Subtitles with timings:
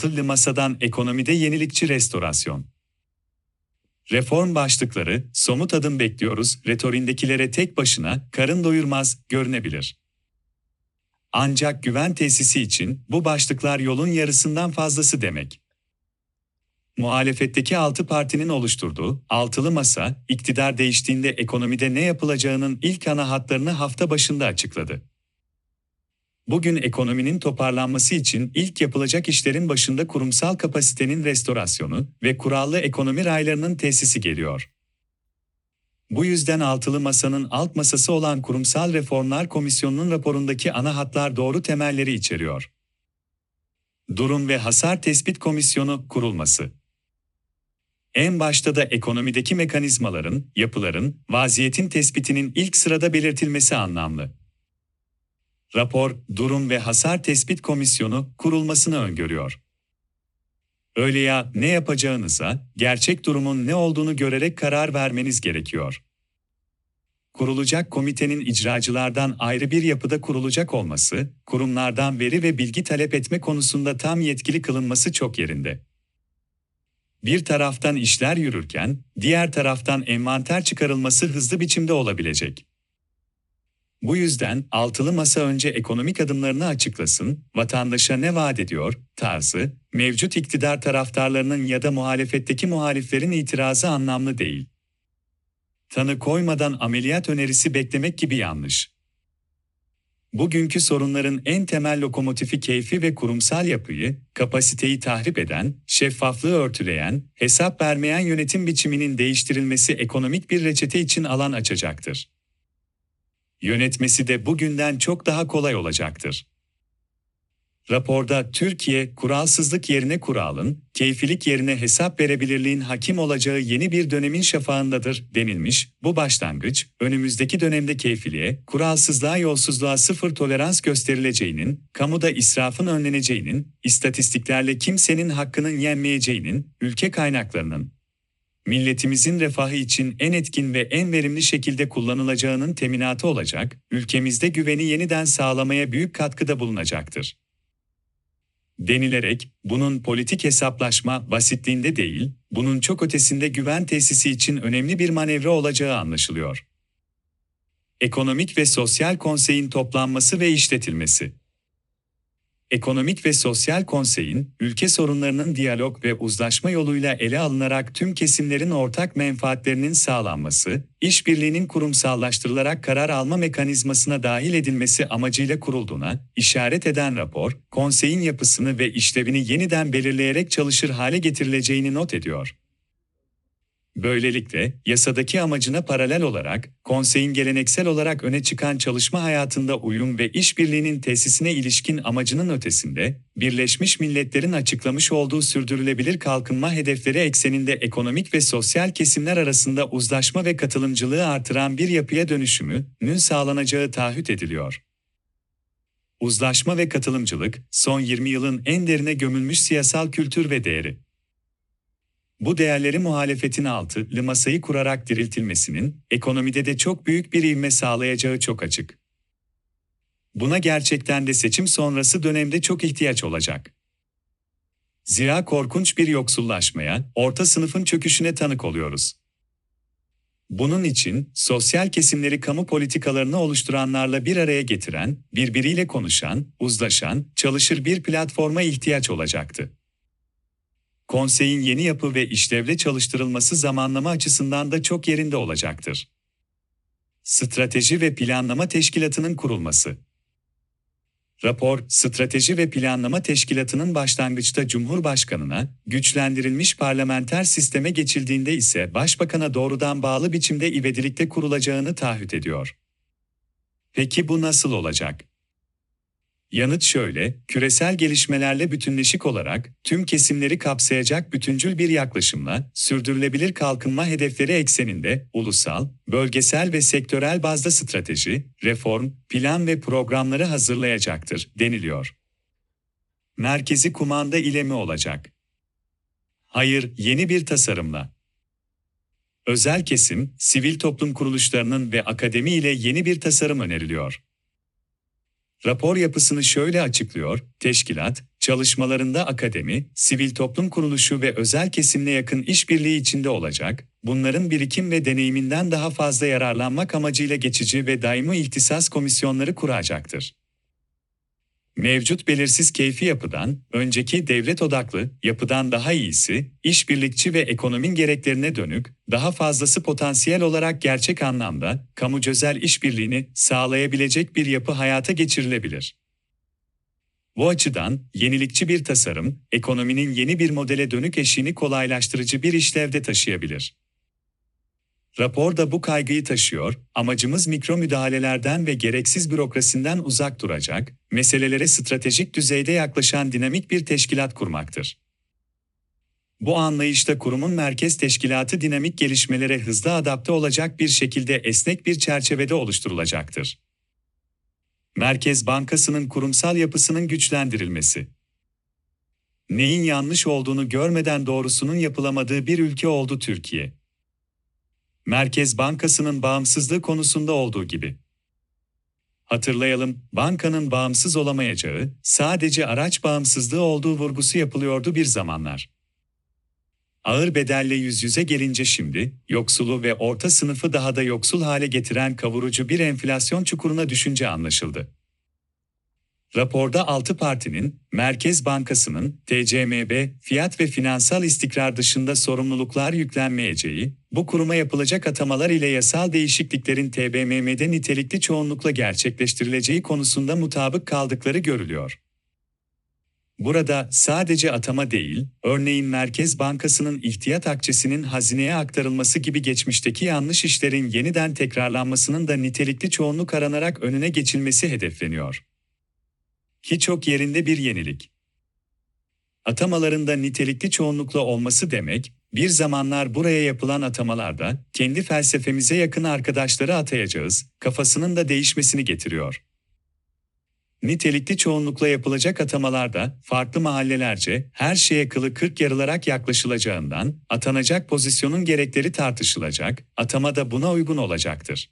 [0.00, 2.66] Altılı Masa'dan ekonomide yenilikçi restorasyon.
[4.12, 9.96] Reform başlıkları, somut adım bekliyoruz, retorindekilere tek başına, karın doyurmaz, görünebilir.
[11.32, 15.60] Ancak güven tesisi için bu başlıklar yolun yarısından fazlası demek.
[16.98, 24.10] Muhalefetteki altı partinin oluşturduğu altılı masa, iktidar değiştiğinde ekonomide ne yapılacağının ilk ana hatlarını hafta
[24.10, 25.09] başında açıkladı.
[26.48, 33.76] Bugün ekonominin toparlanması için ilk yapılacak işlerin başında kurumsal kapasitenin restorasyonu ve kurallı ekonomi raylarının
[33.76, 34.70] tesisi geliyor.
[36.10, 42.12] Bu yüzden altılı masanın alt masası olan Kurumsal Reformlar Komisyonu'nun raporundaki ana hatlar doğru temelleri
[42.12, 42.70] içeriyor.
[44.16, 46.70] Durum ve Hasar Tespit Komisyonu kurulması.
[48.14, 54.39] En başta da ekonomideki mekanizmaların, yapıların, vaziyetin tespitinin ilk sırada belirtilmesi anlamlı.
[55.76, 59.60] Rapor, Durum ve Hasar Tespit Komisyonu kurulmasını öngörüyor.
[60.96, 66.02] Öyle ya ne yapacağınıza, gerçek durumun ne olduğunu görerek karar vermeniz gerekiyor.
[67.32, 73.96] Kurulacak komitenin icracılardan ayrı bir yapıda kurulacak olması, kurumlardan veri ve bilgi talep etme konusunda
[73.96, 75.80] tam yetkili kılınması çok yerinde.
[77.24, 82.66] Bir taraftan işler yürürken, diğer taraftan envanter çıkarılması hızlı biçimde olabilecek.
[84.02, 90.80] Bu yüzden altılı masa önce ekonomik adımlarını açıklasın, vatandaşa ne vaat ediyor, tarzı, mevcut iktidar
[90.80, 94.68] taraftarlarının ya da muhalefetteki muhaliflerin itirazı anlamlı değil.
[95.88, 98.90] Tanı koymadan ameliyat önerisi beklemek gibi yanlış.
[100.32, 107.82] Bugünkü sorunların en temel lokomotifi keyfi ve kurumsal yapıyı, kapasiteyi tahrip eden, şeffaflığı örtüleyen, hesap
[107.82, 112.30] vermeyen yönetim biçiminin değiştirilmesi ekonomik bir reçete için alan açacaktır.
[113.62, 116.46] Yönetmesi de bugünden çok daha kolay olacaktır.
[117.90, 125.24] Raporda Türkiye, kuralsızlık yerine kuralın, keyfilik yerine hesap verebilirliğin hakim olacağı yeni bir dönemin şafağındadır
[125.34, 125.92] denilmiş.
[126.02, 135.28] Bu başlangıç, önümüzdeki dönemde keyfiliğe, kuralsızlığa, yolsuzluğa sıfır tolerans gösterileceğinin, kamuda israfın önleneceğinin, istatistiklerle kimsenin
[135.28, 137.92] hakkının yenmeyeceğinin, ülke kaynaklarının,
[138.66, 145.24] milletimizin refahı için en etkin ve en verimli şekilde kullanılacağının teminatı olacak, ülkemizde güveni yeniden
[145.24, 147.36] sağlamaya büyük katkıda bulunacaktır
[148.80, 155.50] denilerek bunun politik hesaplaşma basitliğinde değil, bunun çok ötesinde güven tesisi için önemli bir manevra
[155.50, 156.66] olacağı anlaşılıyor.
[158.00, 161.32] Ekonomik ve Sosyal Konsey'in toplanması ve işletilmesi
[162.70, 169.16] Ekonomik ve Sosyal Konsey'in, ülke sorunlarının diyalog ve uzlaşma yoluyla ele alınarak tüm kesimlerin ortak
[169.16, 178.20] menfaatlerinin sağlanması, işbirliğinin kurumsallaştırılarak karar alma mekanizmasına dahil edilmesi amacıyla kurulduğuna işaret eden rapor, konseyin
[178.20, 182.56] yapısını ve işlevini yeniden belirleyerek çalışır hale getirileceğini not ediyor.
[184.02, 191.00] Böylelikle yasadaki amacına paralel olarak konseyin geleneksel olarak öne çıkan çalışma hayatında uyum ve işbirliğinin
[191.00, 198.94] tesisine ilişkin amacının ötesinde Birleşmiş Milletler'in açıklamış olduğu sürdürülebilir kalkınma hedefleri ekseninde ekonomik ve sosyal
[198.94, 204.82] kesimler arasında uzlaşma ve katılımcılığı artıran bir yapıya dönüşümünün sağlanacağı taahhüt ediliyor.
[206.20, 210.98] Uzlaşma ve katılımcılık son 20 yılın en derine gömülmüş siyasal kültür ve değeri.
[212.40, 218.62] Bu değerleri muhalefetin altı masayı kurarak diriltilmesinin ekonomide de çok büyük bir ivme sağlayacağı çok
[218.62, 218.98] açık.
[220.34, 223.74] Buna gerçekten de seçim sonrası dönemde çok ihtiyaç olacak.
[225.04, 229.16] Zira korkunç bir yoksullaşmaya, orta sınıfın çöküşüne tanık oluyoruz.
[230.50, 238.02] Bunun için sosyal kesimleri kamu politikalarını oluşturanlarla bir araya getiren, birbiriyle konuşan, uzlaşan, çalışır bir
[238.02, 239.79] platforma ihtiyaç olacaktı.
[241.10, 246.08] Konseyin yeni yapı ve işlevle çalıştırılması zamanlama açısından da çok yerinde olacaktır.
[247.24, 249.96] Strateji ve Planlama Teşkilatı'nın kurulması
[251.44, 260.32] Rapor, Strateji ve Planlama Teşkilatı'nın başlangıçta Cumhurbaşkanı'na, güçlendirilmiş parlamenter sisteme geçildiğinde ise Başbakan'a doğrudan bağlı
[260.32, 262.76] biçimde ivedilikle kurulacağını taahhüt ediyor.
[263.92, 265.29] Peki bu nasıl olacak?
[266.52, 274.52] Yanıt şöyle, küresel gelişmelerle bütünleşik olarak tüm kesimleri kapsayacak bütüncül bir yaklaşımla sürdürülebilir kalkınma hedefleri
[274.52, 282.16] ekseninde ulusal, bölgesel ve sektörel bazda strateji, reform, plan ve programları hazırlayacaktır deniliyor.
[283.36, 285.32] Merkezi kumanda ile mi olacak?
[286.46, 288.12] Hayır, yeni bir tasarımla.
[289.46, 294.22] Özel kesim, sivil toplum kuruluşlarının ve akademi ile yeni bir tasarım öneriliyor.
[295.66, 303.00] Rapor yapısını şöyle açıklıyor, teşkilat, Çalışmalarında akademi, sivil toplum kuruluşu ve özel kesimle yakın işbirliği
[303.00, 309.54] içinde olacak, bunların birikim ve deneyiminden daha fazla yararlanmak amacıyla geçici ve daimi ihtisas komisyonları
[309.54, 310.34] kuracaktır.
[311.80, 318.86] Mevcut belirsiz keyfi yapıdan, önceki devlet odaklı, yapıdan daha iyisi, işbirlikçi ve ekonomin gereklerine dönük,
[319.10, 325.96] daha fazlası potansiyel olarak gerçek anlamda, kamu-cözel işbirliğini sağlayabilecek bir yapı hayata geçirilebilir.
[327.36, 333.79] Bu açıdan, yenilikçi bir tasarım, ekonominin yeni bir modele dönük eşiğini kolaylaştırıcı bir işlevde taşıyabilir.
[335.18, 342.34] Rapor da bu kaygıyı taşıyor, amacımız mikro müdahalelerden ve gereksiz bürokrasiden uzak duracak, meselelere stratejik
[342.34, 344.98] düzeyde yaklaşan dinamik bir teşkilat kurmaktır.
[346.40, 352.54] Bu anlayışta kurumun merkez teşkilatı dinamik gelişmelere hızlı adapte olacak bir şekilde esnek bir çerçevede
[352.54, 353.58] oluşturulacaktır.
[354.96, 358.08] Merkez Bankası'nın kurumsal yapısının güçlendirilmesi.
[359.50, 363.79] Neyin yanlış olduğunu görmeden doğrusunun yapılamadığı bir ülke oldu Türkiye.
[365.06, 367.96] Merkez Bankası'nın bağımsızlığı konusunda olduğu gibi.
[369.24, 375.70] Hatırlayalım, bankanın bağımsız olamayacağı, sadece araç bağımsızlığı olduğu vurgusu yapılıyordu bir zamanlar.
[377.04, 382.16] Ağır bedelle yüz yüze gelince şimdi, yoksulu ve orta sınıfı daha da yoksul hale getiren
[382.16, 384.88] kavurucu bir enflasyon çukuruna düşünce anlaşıldı.
[386.36, 394.54] Raporda 6 partinin, Merkez Bankası'nın, TCMB, fiyat ve finansal istikrar dışında sorumluluklar yüklenmeyeceği, bu kuruma
[394.54, 402.00] yapılacak atamalar ile yasal değişikliklerin TBMM'de nitelikli çoğunlukla gerçekleştirileceği konusunda mutabık kaldıkları görülüyor.
[403.38, 410.90] Burada sadece atama değil, örneğin Merkez Bankası'nın ihtiyat akçesinin hazineye aktarılması gibi geçmişteki yanlış işlerin
[410.90, 415.49] yeniden tekrarlanmasının da nitelikli çoğunluk aranarak önüne geçilmesi hedefleniyor.
[416.62, 418.10] Ki çok yerinde bir yenilik.
[419.44, 427.50] Atamalarında nitelikli çoğunlukla olması demek, bir zamanlar buraya yapılan atamalarda kendi felsefemize yakın arkadaşları atayacağız,
[427.58, 429.44] kafasının da değişmesini getiriyor.
[430.82, 438.92] Nitelikli çoğunlukla yapılacak atamalarda farklı mahallelerce her şeye kılı kırk yarılarak yaklaşılacağından atanacak pozisyonun gerekleri
[438.92, 441.70] tartışılacak, atama da buna uygun olacaktır.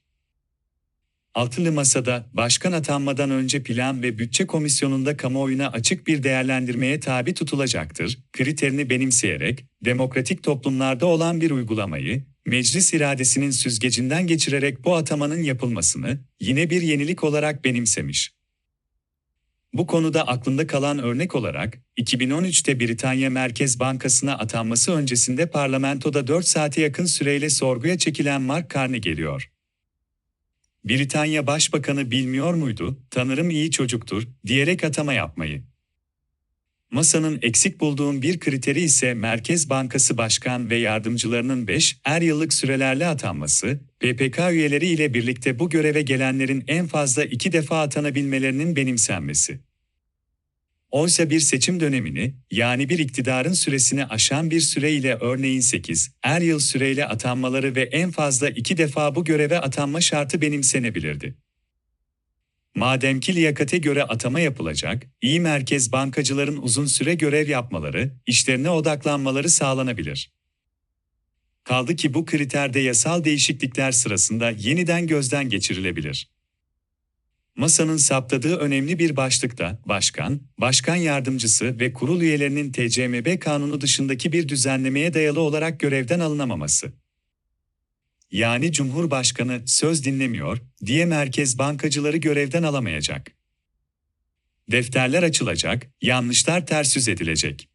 [1.38, 8.18] Altılı Masa'da başkan atanmadan önce plan ve bütçe komisyonunda kamuoyuna açık bir değerlendirmeye tabi tutulacaktır.
[8.32, 16.70] Kriterini benimseyerek demokratik toplumlarda olan bir uygulamayı meclis iradesinin süzgecinden geçirerek bu atamanın yapılmasını yine
[16.70, 18.32] bir yenilik olarak benimsemiş.
[19.72, 26.80] Bu konuda aklında kalan örnek olarak 2013'te Britanya Merkez Bankası'na atanması öncesinde parlamentoda 4 saate
[26.80, 29.50] yakın süreyle sorguya çekilen Mark Carney geliyor.
[30.88, 35.62] Britanya Başbakanı bilmiyor muydu, tanırım iyi çocuktur, diyerek atama yapmayı.
[36.90, 43.06] Masanın eksik bulduğum bir kriteri ise Merkez Bankası Başkan ve yardımcılarının 5 er yıllık sürelerle
[43.06, 49.60] atanması, PPK üyeleri ile birlikte bu göreve gelenlerin en fazla iki defa atanabilmelerinin benimsenmesi.
[50.90, 56.40] Oysa bir seçim dönemini, yani bir iktidarın süresini aşan bir süre ile örneğin 8, er
[56.40, 61.34] yıl süreyle atanmaları ve en fazla iki defa bu göreve atanma şartı benimsenebilirdi.
[62.74, 69.50] Madem ki liyakate göre atama yapılacak, iyi merkez bankacıların uzun süre görev yapmaları, işlerine odaklanmaları
[69.50, 70.32] sağlanabilir.
[71.64, 76.37] Kaldı ki bu kriterde yasal değişiklikler sırasında yeniden gözden geçirilebilir.
[77.58, 84.48] Masanın saptadığı önemli bir başlıkta başkan, başkan yardımcısı ve kurul üyelerinin TCMB kanunu dışındaki bir
[84.48, 86.92] düzenlemeye dayalı olarak görevden alınamaması.
[88.30, 93.30] Yani Cumhurbaşkanı söz dinlemiyor diye merkez bankacıları görevden alamayacak.
[94.70, 97.68] Defterler açılacak, yanlışlar ters yüz edilecek.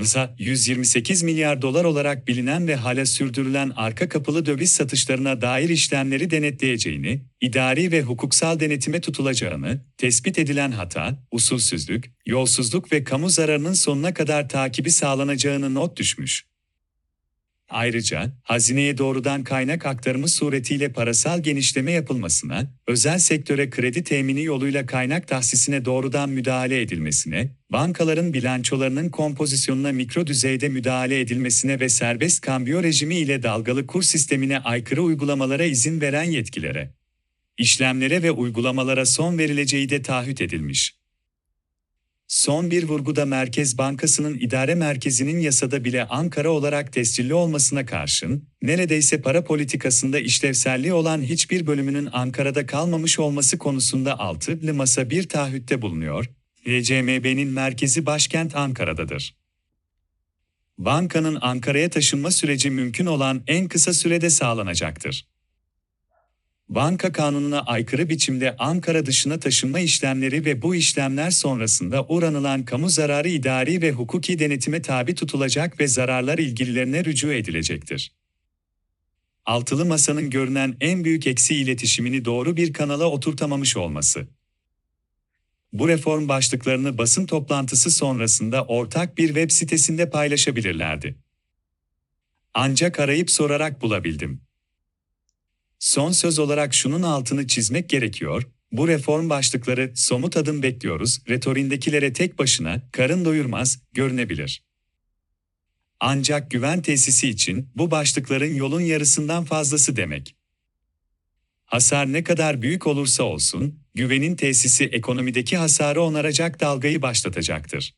[0.00, 6.30] Mısa 128 milyar dolar olarak bilinen ve hala sürdürülen arka kapılı döviz satışlarına dair işlemleri
[6.30, 14.14] denetleyeceğini, idari ve hukuksal denetime tutulacağını, tespit edilen hata, usulsüzlük, yolsuzluk ve kamu zararının sonuna
[14.14, 16.49] kadar takibi sağlanacağını not düşmüş.
[17.70, 25.28] Ayrıca, hazineye doğrudan kaynak aktarımı suretiyle parasal genişleme yapılmasına, özel sektöre kredi temini yoluyla kaynak
[25.28, 33.16] tahsisine doğrudan müdahale edilmesine, bankaların bilançolarının kompozisyonuna mikro düzeyde müdahale edilmesine ve serbest kambiyo rejimi
[33.16, 36.90] ile dalgalı kur sistemine aykırı uygulamalara izin veren yetkilere,
[37.58, 40.99] işlemlere ve uygulamalara son verileceği de taahhüt edilmiş.
[42.30, 49.20] Son bir vurguda Merkez Bankası'nın idare merkezinin yasada bile Ankara olarak tescilli olmasına karşın, neredeyse
[49.22, 56.30] para politikasında işlevselliği olan hiçbir bölümünün Ankara'da kalmamış olması konusunda altılı masa bir taahhütte bulunuyor,
[56.64, 59.34] ECMB'nin merkezi başkent Ankara'dadır.
[60.78, 65.26] Bankanın Ankara'ya taşınma süreci mümkün olan en kısa sürede sağlanacaktır.
[66.70, 73.28] Banka kanununa aykırı biçimde Ankara dışına taşınma işlemleri ve bu işlemler sonrasında uğranılan kamu zararı
[73.28, 78.12] idari ve hukuki denetime tabi tutulacak ve zararlar ilgililerine rücu edilecektir.
[79.46, 84.28] Altılı Masa'nın görünen en büyük eksi iletişimini doğru bir kanala oturtamamış olması.
[85.72, 91.16] Bu reform başlıklarını basın toplantısı sonrasında ortak bir web sitesinde paylaşabilirlerdi.
[92.54, 94.49] Ancak arayıp sorarak bulabildim.
[95.80, 102.38] Son söz olarak şunun altını çizmek gerekiyor, bu reform başlıkları somut adım bekliyoruz, retorindekilere tek
[102.38, 104.62] başına karın doyurmaz görünebilir.
[106.00, 110.36] Ancak güven tesisi için bu başlıkların yolun yarısından fazlası demek.
[111.64, 117.94] Hasar ne kadar büyük olursa olsun, güvenin tesisi ekonomideki hasarı onaracak dalgayı başlatacaktır.